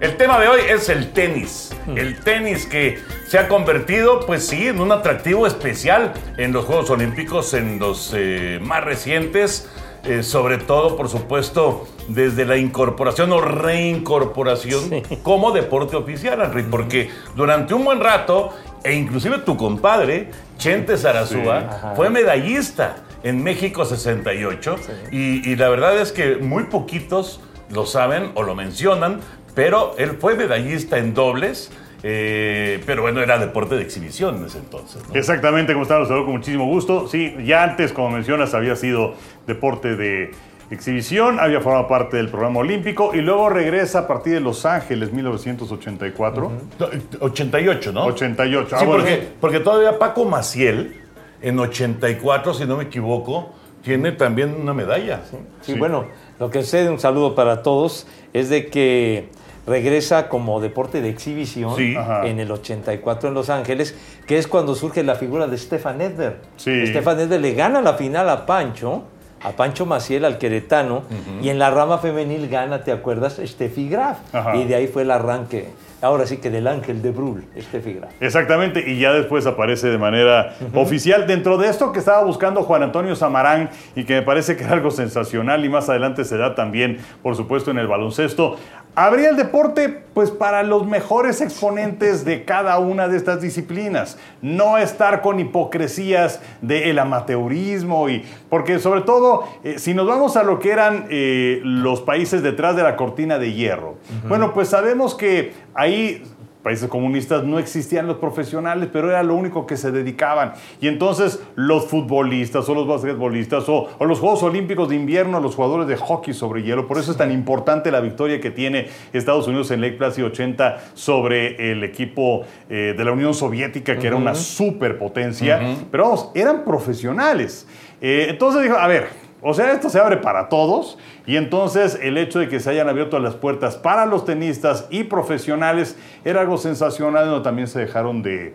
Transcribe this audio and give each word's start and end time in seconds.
El 0.00 0.16
tema 0.16 0.38
de 0.38 0.46
hoy 0.46 0.60
es 0.68 0.88
el 0.88 1.10
tenis. 1.12 1.74
El 1.96 2.20
tenis 2.20 2.66
que 2.66 2.98
se 3.26 3.38
ha 3.38 3.48
convertido, 3.48 4.20
pues 4.26 4.46
sí, 4.46 4.68
en 4.68 4.80
un 4.80 4.92
atractivo 4.92 5.46
especial 5.46 6.12
en 6.36 6.52
los 6.52 6.66
Juegos 6.66 6.88
Olímpicos, 6.90 7.52
en 7.54 7.80
los 7.80 8.12
eh, 8.16 8.60
más 8.62 8.84
recientes. 8.84 9.68
eh, 10.04 10.22
sobre 10.22 10.58
todo, 10.58 10.96
por 10.96 11.08
supuesto, 11.08 11.86
desde 12.06 12.44
la 12.44 12.56
incorporación 12.56 13.32
o 13.32 13.40
reincorporación 13.40 15.02
como 15.24 15.50
deporte 15.50 15.96
oficial, 15.96 16.40
Henry, 16.40 16.62
porque 16.62 17.10
durante 17.34 17.74
un 17.74 17.84
buen 17.84 17.98
rato, 17.98 18.54
e 18.84 18.94
inclusive 18.94 19.38
tu 19.38 19.56
compadre, 19.56 20.30
Chente 20.56 20.96
Sarazúa, 20.96 21.94
fue 21.96 22.10
medallista 22.10 22.98
en 23.24 23.42
México 23.42 23.84
68, 23.84 24.76
y, 25.10 25.50
y 25.50 25.56
la 25.56 25.68
verdad 25.68 25.98
es 26.00 26.12
que 26.12 26.36
muy 26.36 26.64
poquitos 26.64 27.40
lo 27.70 27.84
saben 27.84 28.30
o 28.34 28.42
lo 28.44 28.54
mencionan, 28.54 29.20
pero 29.58 29.96
él 29.98 30.18
fue 30.20 30.36
medallista 30.36 30.98
en 30.98 31.14
dobles, 31.14 31.72
eh, 32.04 32.80
pero 32.86 33.02
bueno, 33.02 33.20
era 33.20 33.40
deporte 33.40 33.74
de 33.74 33.82
exhibición 33.82 34.36
en 34.36 34.44
ese 34.44 34.58
entonces. 34.58 35.02
¿no? 35.08 35.18
Exactamente, 35.18 35.72
como 35.72 35.82
están, 35.82 35.98
los 35.98 36.06
saludo 36.06 36.26
con 36.26 36.34
muchísimo 36.34 36.64
gusto. 36.66 37.08
Sí, 37.08 37.34
ya 37.44 37.64
antes, 37.64 37.92
como 37.92 38.10
mencionas, 38.10 38.54
había 38.54 38.76
sido 38.76 39.14
deporte 39.48 39.96
de 39.96 40.30
exhibición, 40.70 41.40
había 41.40 41.60
formado 41.60 41.88
parte 41.88 42.18
del 42.18 42.28
programa 42.28 42.60
olímpico 42.60 43.10
y 43.16 43.20
luego 43.20 43.48
regresa 43.48 43.98
a 43.98 44.06
partir 44.06 44.34
de 44.34 44.40
Los 44.40 44.64
Ángeles, 44.64 45.12
1984. 45.12 46.52
No, 46.78 46.88
88, 47.18 47.92
¿no? 47.92 48.04
88. 48.04 48.68
Ah, 48.70 48.78
Sí, 48.78 48.86
bueno. 48.86 49.02
porque, 49.02 49.28
porque 49.40 49.58
todavía 49.58 49.98
Paco 49.98 50.24
Maciel, 50.24 51.02
en 51.42 51.58
84, 51.58 52.54
si 52.54 52.64
no 52.64 52.76
me 52.76 52.84
equivoco, 52.84 53.50
tiene 53.82 54.12
también 54.12 54.54
una 54.54 54.72
medalla. 54.72 55.22
Sí, 55.62 55.74
bueno, 55.74 56.06
lo 56.38 56.48
que 56.48 56.62
sé, 56.62 56.88
un 56.88 57.00
saludo 57.00 57.34
para 57.34 57.64
todos, 57.64 58.06
es 58.32 58.50
de 58.50 58.66
que 58.66 59.30
regresa 59.68 60.28
como 60.28 60.60
deporte 60.60 61.00
de 61.00 61.08
exhibición 61.10 61.76
Sí. 61.76 61.94
En 62.24 62.40
el 62.40 62.50
84 62.50 63.28
en 63.28 63.34
Los 63.34 63.50
Ángeles, 63.50 63.94
que 64.26 64.38
es 64.38 64.46
cuando 64.46 64.74
surge 64.74 65.02
la 65.02 65.14
figura 65.14 65.46
de 65.46 65.56
Stefan 65.58 66.00
Edberg. 66.00 66.38
Sí. 66.56 66.86
Stefan 66.86 67.20
Edberg 67.20 67.40
le 67.40 67.52
gana 67.52 67.80
la 67.82 67.94
final 67.94 68.28
a 68.28 68.46
Pancho, 68.46 69.04
a 69.42 69.52
Pancho 69.52 69.86
Maciel, 69.86 70.24
al 70.24 70.38
queretano, 70.38 71.02
y 71.42 71.50
en 71.50 71.58
la 71.58 71.70
rama 71.70 71.98
femenil 71.98 72.48
gana, 72.48 72.82
¿te 72.82 72.90
acuerdas? 72.90 73.40
Steffi 73.44 73.88
Graf. 73.88 74.18
Ajá. 74.32 74.56
Y 74.56 74.64
de 74.64 74.74
ahí 74.74 74.88
fue 74.88 75.02
el 75.02 75.12
arranque, 75.12 75.68
ahora 76.02 76.26
sí 76.26 76.38
que 76.38 76.50
del 76.50 76.66
ángel 76.66 77.02
de 77.02 77.12
Brul, 77.12 77.44
Steffi 77.56 77.92
Graf. 77.92 78.10
Exactamente, 78.20 78.82
y 78.90 78.98
ya 78.98 79.12
después 79.12 79.46
aparece 79.46 79.88
de 79.88 79.98
manera 79.98 80.56
oficial. 80.74 81.28
Dentro 81.28 81.56
de 81.56 81.68
esto 81.68 81.92
que 81.92 82.00
estaba 82.00 82.24
buscando 82.24 82.64
Juan 82.64 82.82
Antonio 82.82 83.14
Samarán 83.14 83.70
y 83.94 84.02
que 84.04 84.14
me 84.14 84.22
parece 84.22 84.56
que 84.56 84.64
era 84.64 84.72
algo 84.72 84.90
sensacional 84.90 85.64
y 85.64 85.68
más 85.68 85.88
adelante 85.88 86.24
se 86.24 86.36
da 86.36 86.56
también, 86.56 86.98
por 87.22 87.36
supuesto, 87.36 87.70
en 87.70 87.78
el 87.78 87.86
baloncesto. 87.86 88.56
Habría 89.00 89.30
el 89.30 89.36
deporte, 89.36 90.02
pues, 90.12 90.32
para 90.32 90.64
los 90.64 90.84
mejores 90.84 91.40
exponentes 91.40 92.24
de 92.24 92.44
cada 92.44 92.80
una 92.80 93.06
de 93.06 93.16
estas 93.16 93.40
disciplinas. 93.40 94.18
No 94.42 94.76
estar 94.76 95.22
con 95.22 95.38
hipocresías 95.38 96.40
del 96.62 96.98
amateurismo 96.98 98.08
y. 98.08 98.24
Porque, 98.50 98.80
sobre 98.80 99.02
todo, 99.02 99.44
eh, 99.62 99.78
si 99.78 99.94
nos 99.94 100.08
vamos 100.08 100.36
a 100.36 100.42
lo 100.42 100.58
que 100.58 100.72
eran 100.72 101.06
eh, 101.10 101.60
los 101.62 102.00
países 102.00 102.42
detrás 102.42 102.74
de 102.74 102.82
la 102.82 102.96
cortina 102.96 103.38
de 103.38 103.52
hierro, 103.52 103.98
bueno, 104.26 104.52
pues 104.52 104.68
sabemos 104.70 105.14
que 105.14 105.52
ahí 105.74 106.24
países 106.68 106.90
comunistas 106.90 107.44
no 107.44 107.58
existían 107.58 108.06
los 108.06 108.18
profesionales, 108.18 108.90
pero 108.92 109.08
era 109.08 109.22
lo 109.22 109.34
único 109.34 109.64
que 109.64 109.78
se 109.78 109.90
dedicaban. 109.90 110.52
Y 110.82 110.88
entonces 110.88 111.42
los 111.54 111.86
futbolistas 111.86 112.68
o 112.68 112.74
los 112.74 112.86
basquetbolistas 112.86 113.66
o, 113.70 113.88
o 113.96 114.04
los 114.04 114.20
Juegos 114.20 114.42
Olímpicos 114.42 114.90
de 114.90 114.96
invierno, 114.96 115.40
los 115.40 115.54
jugadores 115.54 115.88
de 115.88 115.96
hockey 115.96 116.34
sobre 116.34 116.62
hielo, 116.62 116.86
por 116.86 116.98
eso 116.98 117.10
es 117.10 117.16
tan 117.16 117.32
importante 117.32 117.90
la 117.90 118.00
victoria 118.00 118.38
que 118.38 118.50
tiene 118.50 118.88
Estados 119.14 119.48
Unidos 119.48 119.70
en 119.70 119.80
Lake 119.80 119.96
Placid 119.96 120.26
80 120.26 120.90
sobre 120.92 121.72
el 121.72 121.82
equipo 121.84 122.42
eh, 122.68 122.94
de 122.94 123.02
la 123.02 123.12
Unión 123.12 123.32
Soviética, 123.32 123.98
que 123.98 124.06
era 124.06 124.16
una 124.16 124.34
superpotencia. 124.34 125.74
Pero 125.90 126.02
vamos, 126.04 126.30
eran 126.34 126.66
profesionales. 126.66 127.66
Eh, 128.02 128.26
entonces 128.28 128.62
dijo, 128.62 128.76
a 128.76 128.88
ver, 128.88 129.08
o 129.40 129.54
sea, 129.54 129.72
esto 129.72 129.88
se 129.88 130.00
abre 130.00 130.16
para 130.16 130.48
todos 130.48 130.98
y 131.26 131.36
entonces 131.36 131.98
el 132.02 132.18
hecho 132.18 132.40
de 132.40 132.48
que 132.48 132.58
se 132.58 132.70
hayan 132.70 132.88
abierto 132.88 133.18
las 133.20 133.36
puertas 133.36 133.76
para 133.76 134.06
los 134.06 134.24
tenistas 134.24 134.86
y 134.90 135.04
profesionales 135.04 135.96
era 136.24 136.40
algo 136.40 136.58
sensacional, 136.58 137.26
donde 137.26 137.44
también 137.44 137.68
se 137.68 137.78
dejaron 137.78 138.22
de... 138.22 138.54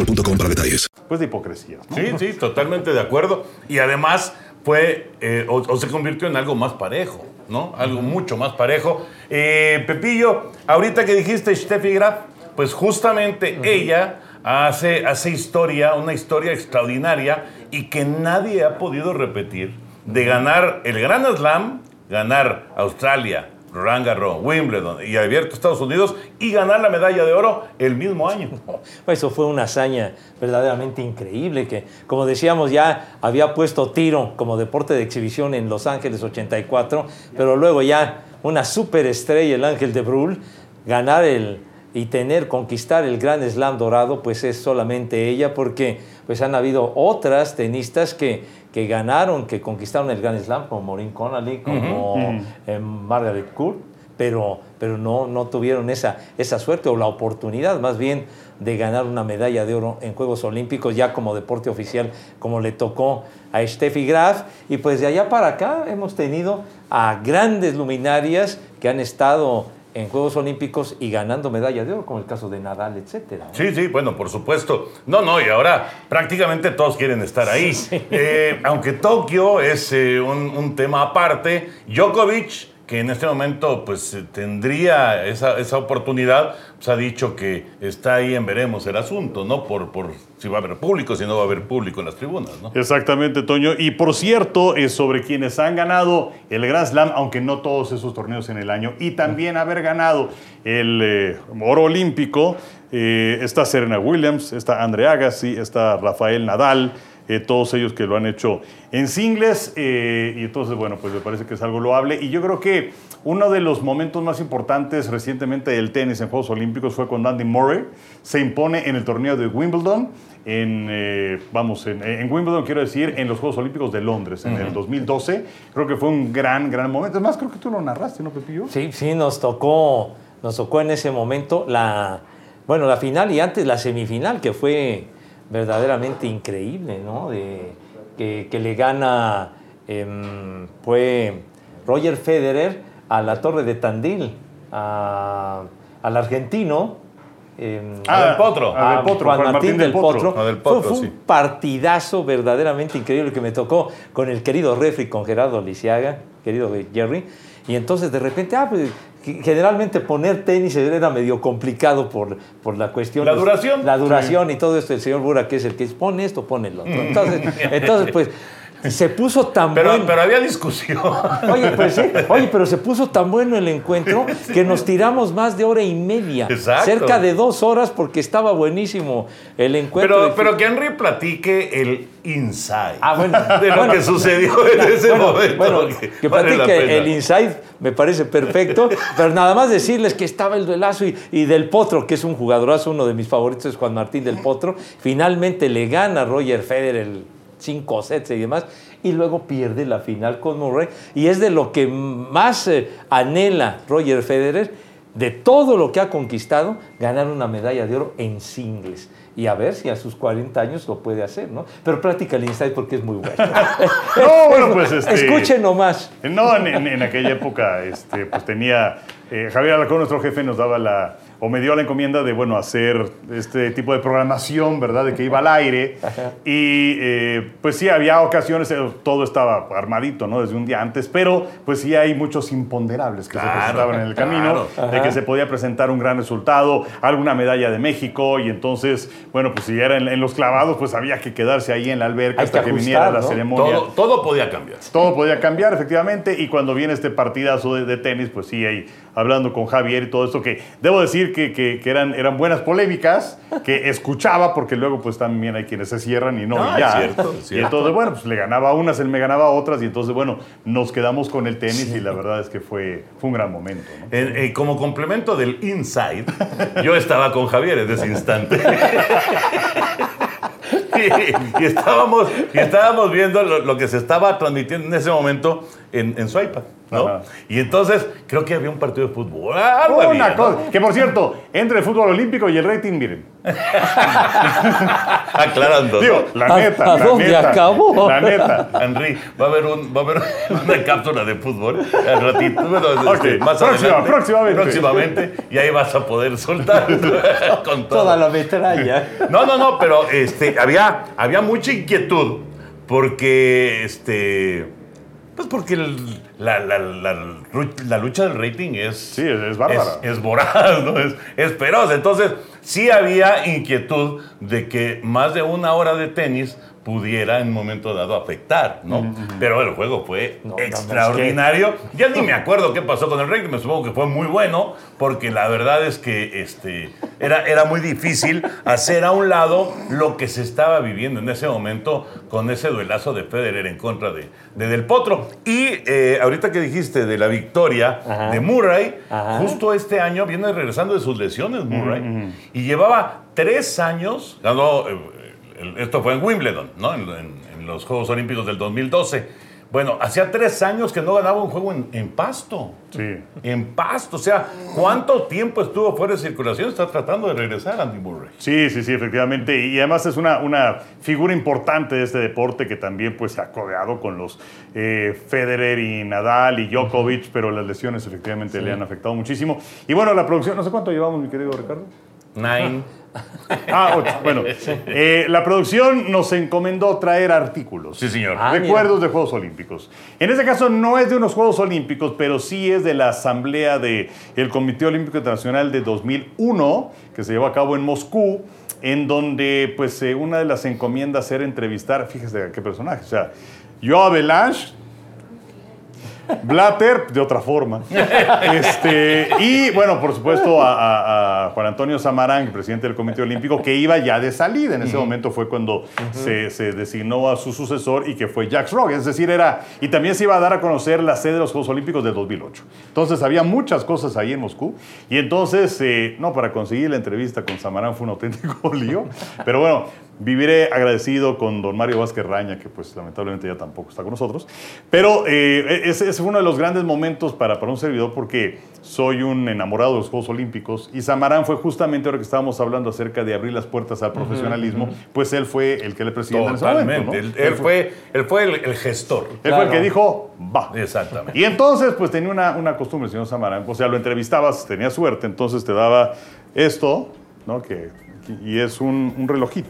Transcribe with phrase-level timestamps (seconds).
[0.05, 0.89] boostmobile.com para detalles.
[1.07, 1.77] Pues de hipocresía.
[1.89, 1.95] ¿no?
[1.95, 3.45] Sí, sí, totalmente de acuerdo.
[3.67, 7.73] Y además fue, eh, o, o se convirtió en algo más parejo, ¿no?
[7.77, 9.05] Algo mucho más parejo.
[9.29, 12.21] Eh, Pepillo, ahorita que dijiste Steffi Graf,
[12.55, 19.73] pues justamente ella hace, hace historia, una historia extraordinaria y que nadie ha podido repetir
[20.05, 24.07] de ganar el Gran Slam, ganar Australia, Roland
[24.41, 28.49] Wimbledon y abierto Estados Unidos y ganar la medalla de oro el mismo año.
[29.07, 34.93] Eso fue una hazaña verdaderamente increíble que, como decíamos, ya había puesto tiro como deporte
[34.93, 37.05] de exhibición en Los Ángeles 84,
[37.37, 40.41] pero luego ya una superestrella, el Ángel de Brul,
[40.85, 41.61] ganar el
[41.93, 46.93] y tener, conquistar el Gran Slam dorado, pues es solamente ella, porque pues han habido
[46.95, 52.79] otras tenistas que, que ganaron, que conquistaron el Gran Slam, como Maureen Connolly, como eh,
[52.79, 53.77] Margaret Court,
[54.17, 58.25] pero, pero no, no tuvieron esa, esa suerte o la oportunidad más bien
[58.59, 62.71] de ganar una medalla de oro en Juegos Olímpicos ya como deporte oficial, como le
[62.71, 64.43] tocó a Steffi Graf.
[64.69, 70.09] Y pues de allá para acá hemos tenido a grandes luminarias que han estado en
[70.09, 73.47] Juegos Olímpicos y ganando medalla de oro, como el caso de Nadal, etcétera.
[73.49, 73.53] ¿no?
[73.53, 74.91] Sí, sí, bueno, por supuesto.
[75.05, 77.71] No, no, y ahora prácticamente todos quieren estar ahí.
[77.91, 84.13] Eh, aunque Tokio es eh, un, un tema aparte, Djokovic que en este momento pues
[84.13, 89.45] eh, tendría esa, esa oportunidad, pues ha dicho que está ahí en veremos el asunto,
[89.45, 89.65] ¿no?
[89.65, 92.15] Por, por si va a haber público, si no va a haber público en las
[92.15, 92.71] tribunas, ¿no?
[92.75, 93.71] Exactamente, Toño.
[93.77, 98.49] Y por cierto, sobre quienes han ganado el Grand Slam, aunque no todos esos torneos
[98.49, 100.29] en el año, y también haber ganado
[100.63, 102.57] el eh, oro olímpico,
[102.91, 106.93] eh, está Serena Williams, está Andre Agassi, está Rafael Nadal,
[107.27, 111.19] eh, todos ellos que lo han hecho en singles, eh, y entonces, bueno, pues me
[111.19, 112.19] parece que es algo loable.
[112.21, 112.91] Y yo creo que
[113.23, 117.43] uno de los momentos más importantes recientemente del tenis en Juegos Olímpicos fue cuando Andy
[117.43, 117.85] Murray
[118.21, 120.09] se impone en el torneo de Wimbledon,
[120.43, 124.55] en, eh, vamos, en, en Wimbledon quiero decir, en los Juegos Olímpicos de Londres, en
[124.55, 125.45] el 2012.
[125.73, 127.17] Creo que fue un gran, gran momento.
[127.17, 128.65] Es más, creo que tú lo narraste, ¿no, Pepillo?
[128.67, 132.21] Sí, sí, nos tocó, nos tocó en ese momento la,
[132.67, 135.05] bueno, la final y antes la semifinal, que fue
[135.51, 137.29] verdaderamente increíble, ¿no?
[137.29, 137.73] De,
[138.17, 139.51] que, que le gana,
[140.83, 141.41] fue
[141.85, 144.33] Roger Federer a la Torre de Tandil,
[144.71, 145.63] a-
[146.01, 146.97] al argentino.
[147.57, 148.75] em, Ah, del Potro.
[148.75, 150.29] A del Potro, Juan Martín, Martín del Potro.
[150.33, 150.45] Potro.
[150.45, 151.05] Del Fue- Potro, fue, sí.
[151.05, 156.71] un partidazo verdaderamente increíble que me tocó con el querido refri, con Gerardo Lisiaga, querido
[156.93, 157.25] Jerry.
[157.67, 158.89] Y entonces de repente, ah, pues,
[159.23, 163.25] generalmente poner tenis era medio complicado por, por la cuestión.
[163.25, 163.85] La duración.
[163.85, 164.93] La duración y todo esto.
[164.93, 166.93] El señor Bura, que es el que pone esto, pone el otro.
[166.93, 167.41] Entonces,
[167.71, 168.29] entonces pues,
[168.89, 170.03] se puso tan Pero, bueno.
[170.07, 170.99] pero había discusión.
[171.51, 172.01] Oye, pues sí.
[172.29, 175.93] Oye, pero se puso tan bueno el encuentro que nos tiramos más de hora y
[175.95, 176.47] media.
[176.49, 176.85] Exacto.
[176.85, 180.33] Cerca de dos horas porque estaba buenísimo el encuentro.
[180.35, 183.37] Pero, que Henry platique el inside Ah, bueno.
[183.59, 183.93] de lo Bueno.
[183.93, 185.57] que sucedió en ese Bueno, momento.
[185.57, 185.79] bueno,
[186.19, 190.65] que vale platique el inside me parece perfecto, pero nada más decirles que estaba el
[190.67, 193.93] duelazo y, y Del Potro, que es un jugadorazo, uno de mis favoritos es Juan
[193.95, 197.23] Martín Del Potro, finalmente le gana a Roger Federer el
[197.61, 198.65] 5 sets y demás,
[199.03, 203.79] y luego pierde la final con Murray, y es de lo que más eh, anhela
[203.87, 204.73] Roger Federer,
[205.13, 209.09] de todo lo que ha conquistado, ganar una medalla de oro en singles.
[209.35, 211.65] Y a ver si a sus 40 años lo puede hacer, ¿no?
[211.83, 213.33] Pero práctica el inside porque es muy bueno.
[214.17, 215.13] No, bueno, pues este.
[215.13, 216.11] Escuchen nomás.
[216.23, 218.99] No, en aquella época, este, pues tenía.
[219.31, 221.17] eh, Javier Alarcón, nuestro jefe, nos daba la.
[221.43, 223.03] O me dio la encomienda de, bueno, hacer
[223.33, 225.05] este tipo de programación, ¿verdad?
[225.05, 225.97] De que iba al aire.
[226.45, 230.41] Y eh, pues sí, había ocasiones, eh, todo estaba armadito, ¿no?
[230.41, 234.13] Desde un día antes, pero pues sí hay muchos imponderables que se presentaban en el
[234.13, 234.91] camino, claro.
[234.91, 239.51] de que se podía presentar un gran resultado, alguna medalla de México, y entonces, bueno,
[239.55, 242.41] pues si era en, en los clavados, pues había que quedarse ahí en la alberca
[242.41, 243.77] Hay hasta que que, viniera la ceremonia.
[243.77, 244.77] todo, todo podía cambiar.
[244.93, 248.85] Todo podía cambiar, efectivamente, y cuando viene este partidazo de, de tenis, pues sí, ahí
[249.15, 252.61] hablando con Javier y todo esto, que debo decir que, que- que eran, eran buenas
[252.61, 256.79] polémicas, que escuchaba, porque luego pues también hay quienes se cierran y no, No, y
[256.79, 256.87] ya.
[256.87, 257.65] es cierto, es Y cierto.
[257.67, 261.29] entonces, bueno, pues le ganaba unas, él me ganaba otras, y entonces, bueno, nos quedamos
[261.29, 263.83] con el tenis y la verdad es que fue, fue un gran momento.
[264.11, 266.25] eh, como complemento del inside,
[266.83, 268.59] yo estaba con Javier en ese instante.
[270.95, 275.67] y, y estábamos, y estábamos viendo lo, lo que se estaba transmitiendo en ese momento
[275.91, 276.61] en, en su iPad.
[276.91, 277.07] ¿no?
[277.07, 277.21] Ajá.
[277.47, 279.57] Y entonces creo que había un partido de fútbol.
[279.57, 280.35] Algo había, Una ¿no?
[280.35, 283.25] cosa, que por cierto, entre el fútbol olímpico y el rating, miren.
[285.33, 285.99] Aclarando.
[286.01, 288.09] Digo, la ¿A- neta, a la dónde neta, acabó?
[288.09, 288.69] La neta.
[288.81, 290.21] Henry, va a haber, un, va a haber
[290.65, 294.61] una cápsula de fútbol al ratito, bueno, este, Ok, más próxima, adelante, próximamente.
[294.61, 296.85] próximamente, y ahí vas a poder soltar
[297.65, 298.01] con todo.
[298.03, 299.07] Toda la metralla.
[299.29, 302.39] No, no, no, pero este, había, había mucha inquietud
[302.87, 304.67] porque, este,
[305.35, 307.37] pues porque el- la, la- la-
[307.87, 308.97] la lucha del rating es...
[308.97, 309.97] Sí, es- es bárbara.
[310.03, 310.97] Es, es voraz, ¿no?
[310.99, 311.91] es, es feroz.
[311.91, 317.53] Entonces, sí había inquietud de que más de una hora de tenis pudiera en un
[317.53, 319.13] momento dado afectar, ¿no?
[319.39, 321.75] Pero el juego fue No, no, no, es que- extraordinario.
[321.93, 324.73] Ya ni me acuerdo qué pasó con el rating, me supongo que fue muy bueno,
[324.97, 330.17] porque la verdad es que este, era, era muy difícil hacer a un lado lo
[330.17, 334.29] que se estaba viviendo en ese momento con ese duelazo de Federer en contra de,
[334.55, 335.29] de Del Potro.
[335.45, 338.31] Y eh, ahorita que dijiste de la victoria Ajá.
[338.31, 339.37] de Murray, Ajá.
[339.37, 344.97] justo este año viene regresando de sus lesiones Murray, y llevaba tres años, ganó, eh,
[345.61, 346.93] el- esto fue en Wimbledon, ¿no?
[346.93, 349.51] En, en- en los Juegos Olímpicos del 2012.
[349.71, 352.73] Bueno, hacía tres años que no ganaba un juego en, en pasto.
[352.89, 353.19] Sí.
[353.41, 354.17] En pasto.
[354.17, 356.67] O sea, ¿cuánto tiempo estuvo fuera de circulación?
[356.67, 358.31] Está tratando de regresar Andy Murray.
[358.37, 359.65] Sí, sí, sí, efectivamente.
[359.67, 363.53] Y además es una, una figura importante de este deporte que también pues, se ha
[363.53, 364.37] codeado con los
[364.75, 369.57] eh, Federer y Nadal y Djokovic, pero las lesiones efectivamente le han afectado muchísimo.
[369.87, 371.85] Y bueno, la producción, no sé cuánto llevamos, mi querido Ricardo.
[372.35, 372.83] Nine.
[373.67, 374.13] Ah, ocho.
[374.23, 377.97] Bueno, eh, la producción nos encomendó traer artículos.
[377.99, 378.37] Sí, señor.
[378.39, 379.89] Ah, Recuerdos de Juegos Olímpicos.
[380.19, 383.77] En este caso no es de unos Juegos Olímpicos, pero sí es de la Asamblea
[383.77, 388.41] del Comité Olímpico Internacional de 2001, que se llevó a cabo en Moscú,
[388.81, 393.07] en donde pues eh, una de las encomiendas era entrevistar, fíjese a qué personaje, o
[393.07, 393.31] sea,
[393.81, 394.73] yo Avalanche,
[396.43, 397.81] Blatter, de otra forma.
[398.53, 403.61] Este, y bueno, por supuesto, a, a- a Juan Antonio Samarán, presidente del Comité Olímpico,
[403.61, 404.75] que iba ya de salida.
[404.75, 408.71] En ese momento fue cuando se, se designó a su sucesor y que fue Jacques
[408.73, 408.91] Rock.
[408.91, 409.61] Es decir, era.
[409.79, 412.11] Y también se iba a dar a conocer la sede de los Juegos Olímpicos de
[412.11, 412.63] 2008.
[412.87, 414.75] Entonces había muchas cosas ahí en Moscú.
[415.09, 419.05] Y entonces, eh, no, para conseguir la entrevista con Samarán fue un auténtico lío.
[419.45, 419.85] Pero bueno,
[420.23, 424.47] viviré agradecido con don Mario Vázquez Raña, que pues lamentablemente ya tampoco está con nosotros.
[424.89, 428.59] Pero eh, ese ese fue uno de los grandes momentos para, para un servidor porque
[428.81, 432.89] soy un enamorado de los Juegos Olímpicos y Samarán fue justamente ahora que estábamos hablando
[432.89, 436.35] acerca de abrir las puertas al profesionalismo, pues él fue el que le en ese
[436.35, 437.05] Totalmente.
[437.05, 437.11] momento.
[437.11, 437.13] ¿no?
[437.13, 439.27] Él, él fue, él fue el, el gestor.
[439.43, 440.71] Él fue el que dijo, va.
[440.75, 441.37] Exactamente.
[441.39, 443.63] Y entonces, pues tenía una, una costumbre, el señor Samarán.
[443.67, 446.13] O sea, lo entrevistabas, tenía suerte, entonces te daba
[446.53, 447.09] esto,
[447.45, 447.61] ¿no?
[447.61, 447.89] Que,
[448.43, 449.69] y es un, un relojito.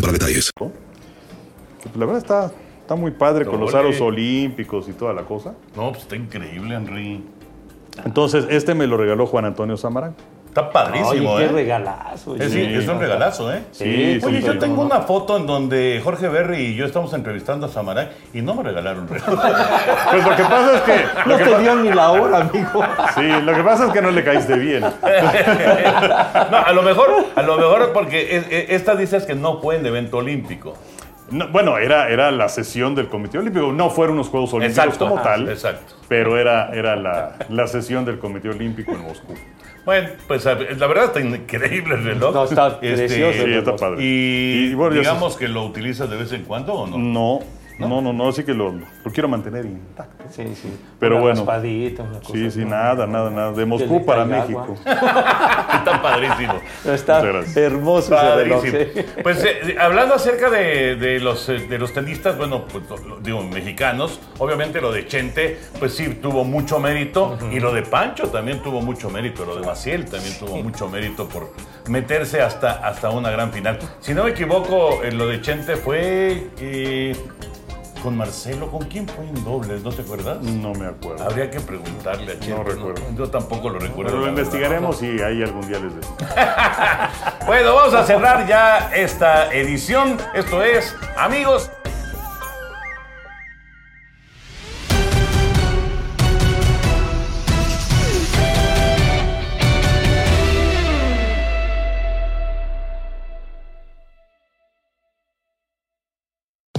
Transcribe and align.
para 0.00 0.12
detalles. 0.12 0.50
Pues, 0.56 0.70
la 1.96 2.06
verdad 2.06 2.22
está, 2.22 2.52
está 2.80 2.94
muy 2.94 3.10
padre 3.12 3.44
con 3.44 3.60
los 3.60 3.74
aros 3.74 4.00
olímpicos 4.00 4.88
y 4.88 4.92
toda 4.92 5.12
la 5.12 5.22
cosa. 5.22 5.54
No, 5.76 5.90
pues 5.90 6.02
está 6.02 6.16
increíble, 6.16 6.74
Henry. 6.74 7.22
Entonces, 8.04 8.46
este 8.50 8.74
me 8.74 8.86
lo 8.86 8.96
regaló 8.96 9.26
Juan 9.26 9.44
Antonio 9.44 9.76
Samarán. 9.76 10.14
Está 10.58 10.72
padrísimo, 10.72 11.32
Oye, 11.34 11.44
¿eh? 11.44 11.46
qué 11.48 11.54
regalazo. 11.54 12.34
Es, 12.36 12.52
oye. 12.52 12.78
es 12.78 12.88
un 12.88 12.98
regalazo, 12.98 13.52
¿eh? 13.52 13.62
Sí, 13.70 13.84
Oye, 14.24 14.40
sí, 14.40 14.46
yo 14.46 14.52
sí, 14.54 14.58
tengo 14.58 14.82
una 14.82 15.02
foto 15.02 15.36
en 15.36 15.46
donde 15.46 16.00
Jorge 16.02 16.26
Berry 16.28 16.58
y 16.58 16.74
yo 16.74 16.84
estamos 16.84 17.12
entrevistando 17.14 17.66
a 17.66 17.68
Samarán 17.68 18.08
y 18.34 18.42
no 18.42 18.54
me 18.54 18.64
regalaron 18.64 19.06
regalo. 19.08 19.40
Pues 20.10 20.24
lo 20.24 20.36
que 20.36 20.42
pasa 20.42 20.74
es 20.74 20.80
que. 20.82 21.04
No 21.26 21.26
Lo 21.26 21.38
que, 21.38 21.44
te 21.44 21.58
dio 21.60 21.76
ni 21.76 21.92
la 21.92 22.10
hora, 22.10 22.38
amigo. 22.38 22.84
sí, 23.14 23.22
lo 23.44 23.54
que 23.54 23.62
pasa 23.62 23.86
es 23.86 23.92
que 23.92 24.02
no 24.02 24.10
le 24.10 24.24
caíste 24.24 24.56
bien. 24.58 24.80
no, 26.50 26.56
a 26.58 26.72
lo 26.72 26.82
mejor, 26.82 27.08
a 27.36 27.42
lo 27.42 27.56
mejor 27.56 27.92
porque 27.92 28.36
es- 28.36 28.46
es- 28.50 28.70
estas 28.70 28.98
dices 28.98 29.24
que 29.26 29.34
no 29.36 29.60
fue 29.60 29.76
en 29.76 29.86
evento 29.86 30.18
olímpico. 30.18 30.74
No, 31.30 31.48
bueno, 31.48 31.78
era, 31.78 32.08
era 32.08 32.30
la 32.30 32.48
sesión 32.48 32.94
del 32.94 33.08
Comité 33.08 33.38
Olímpico. 33.38 33.72
No 33.72 33.90
fueron 33.90 34.14
unos 34.14 34.28
Juegos 34.28 34.52
Olímpicos 34.54 34.84
Exacto. 34.84 35.08
como 35.08 35.18
Ah, 35.20 35.22
tal. 35.22 35.48
exacto. 35.48 35.94
Pero 36.08 36.38
era, 36.38 36.70
era 36.72 36.96
la, 36.96 37.36
la 37.48 37.66
sesión 37.66 38.04
del 38.04 38.18
Comité 38.18 38.48
Olímpico 38.48 38.92
en 38.92 39.02
Moscú. 39.02 39.34
Bueno, 39.84 40.08
pues 40.26 40.44
la 40.44 40.54
verdad 40.86 41.04
está 41.06 41.20
increíble 41.20 41.94
el 41.94 42.04
reloj. 42.04 42.34
No, 42.34 42.44
está 42.44 42.78
precioso 42.78 43.42
Sí, 43.44 43.52
está 43.54 43.74
padre. 43.76 43.96
Y, 44.04 44.68
Y 44.70 44.74
bueno, 44.74 44.94
ya 44.96 45.00
digamos 45.00 45.36
que 45.36 45.48
lo 45.48 45.64
utilizas 45.64 46.10
de 46.10 46.16
vez 46.16 46.30
en 46.32 46.42
cuando 46.42 46.74
o 46.74 46.86
no. 46.86 46.98
No, 46.98 47.40
no, 47.78 48.00
no, 48.00 48.12
no, 48.12 48.28
así 48.28 48.44
que 48.44 48.54
lo, 48.54 48.72
lo 48.72 49.12
quiero 49.12 49.28
mantener 49.28 49.64
intacto. 49.66 50.24
Sí, 50.30 50.54
sí. 50.54 50.68
Pero 50.98 51.16
Una 51.16 51.22
bueno. 51.22 51.36
raspadita, 51.40 52.02
una 52.02 52.18
cosa 52.20 52.32
Sí, 52.32 52.50
sí, 52.50 52.64
nada, 52.64 53.06
nada, 53.06 53.30
nada. 53.30 53.52
De 53.52 53.64
Moscú 53.64 54.04
para 54.04 54.24
México. 54.24 54.74
Está 54.84 56.00
padrísimo. 56.02 56.54
Está 56.84 57.20
hermoso 57.56 58.14
ese 58.16 58.34
reloj. 58.36 58.62
Padrísimo. 58.62 58.92
sí. 58.94 59.22
Pues 59.22 59.44
eh, 59.44 59.76
hablando 59.80 60.14
acerca 60.14 60.50
de, 60.50 60.96
de 60.96 61.20
los, 61.20 61.48
eh, 61.48 61.60
de 61.68 61.78
los 61.78 61.92
tenistas, 61.92 62.36
bueno, 62.36 62.64
pues, 62.66 62.84
digo, 63.22 63.42
mexicanos, 63.42 64.20
obviamente 64.38 64.80
lo 64.80 64.92
de 64.92 65.06
Chente, 65.06 65.58
pues 65.78 65.94
sí, 65.94 66.08
tuvo 66.20 66.44
mucho 66.44 66.78
mérito, 66.80 67.38
y 67.52 67.60
lo 67.60 67.72
de 67.72 67.82
Pancho 67.82 68.28
también 68.28 68.60
tuvo 68.62 68.80
mucho 68.80 69.10
mérito, 69.10 69.44
lo 69.44 69.56
de 69.56 69.66
Maciel 69.66 70.04
también 70.06 70.38
tuvo 70.38 70.56
mucho 70.62 70.88
mérito 70.88 71.28
por 71.28 71.52
meterse 71.88 72.40
hasta, 72.40 72.86
hasta 72.86 73.10
una 73.10 73.30
gran 73.30 73.52
final. 73.52 73.78
Si 74.00 74.14
no 74.14 74.24
me 74.24 74.30
equivoco, 74.30 75.02
eh, 75.02 75.12
lo 75.12 75.26
de 75.26 75.40
Chente 75.40 75.76
fue 75.76 76.48
eh, 76.60 77.16
con 78.02 78.16
Marcelo, 78.16 78.70
¿con 78.70 78.82
quién 78.86 79.06
fue 79.08 79.26
en 79.26 79.44
dobles? 79.44 79.82
¿No 79.82 79.90
te 79.90 80.02
acuerdas? 80.02 80.40
No 80.42 80.72
me 80.72 80.86
acuerdo. 80.86 81.24
Habría 81.24 81.50
que 81.50 81.60
preguntarle 81.60 82.32
a 82.32 82.40
Chente. 82.40 82.62
recuerdo. 82.62 83.02
Yo 83.16 83.28
tampoco 83.30 83.70
lo 83.70 83.78
recuerdo. 83.78 84.12
Pero 84.12 84.24
lo 84.24 84.28
investigaremos 84.28 85.02
y 85.02 85.20
ahí 85.20 85.42
algún 85.42 85.66
día 85.68 85.78
les 85.78 85.94
decimos. 85.94 86.18
Bueno, 87.46 87.74
vamos 87.74 87.94
a 87.94 88.04
cerrar 88.04 88.46
ya 88.46 88.90
esta 88.94 89.50
edición. 89.54 90.18
Esto 90.34 90.62
es, 90.62 90.94
amigos. 91.16 91.70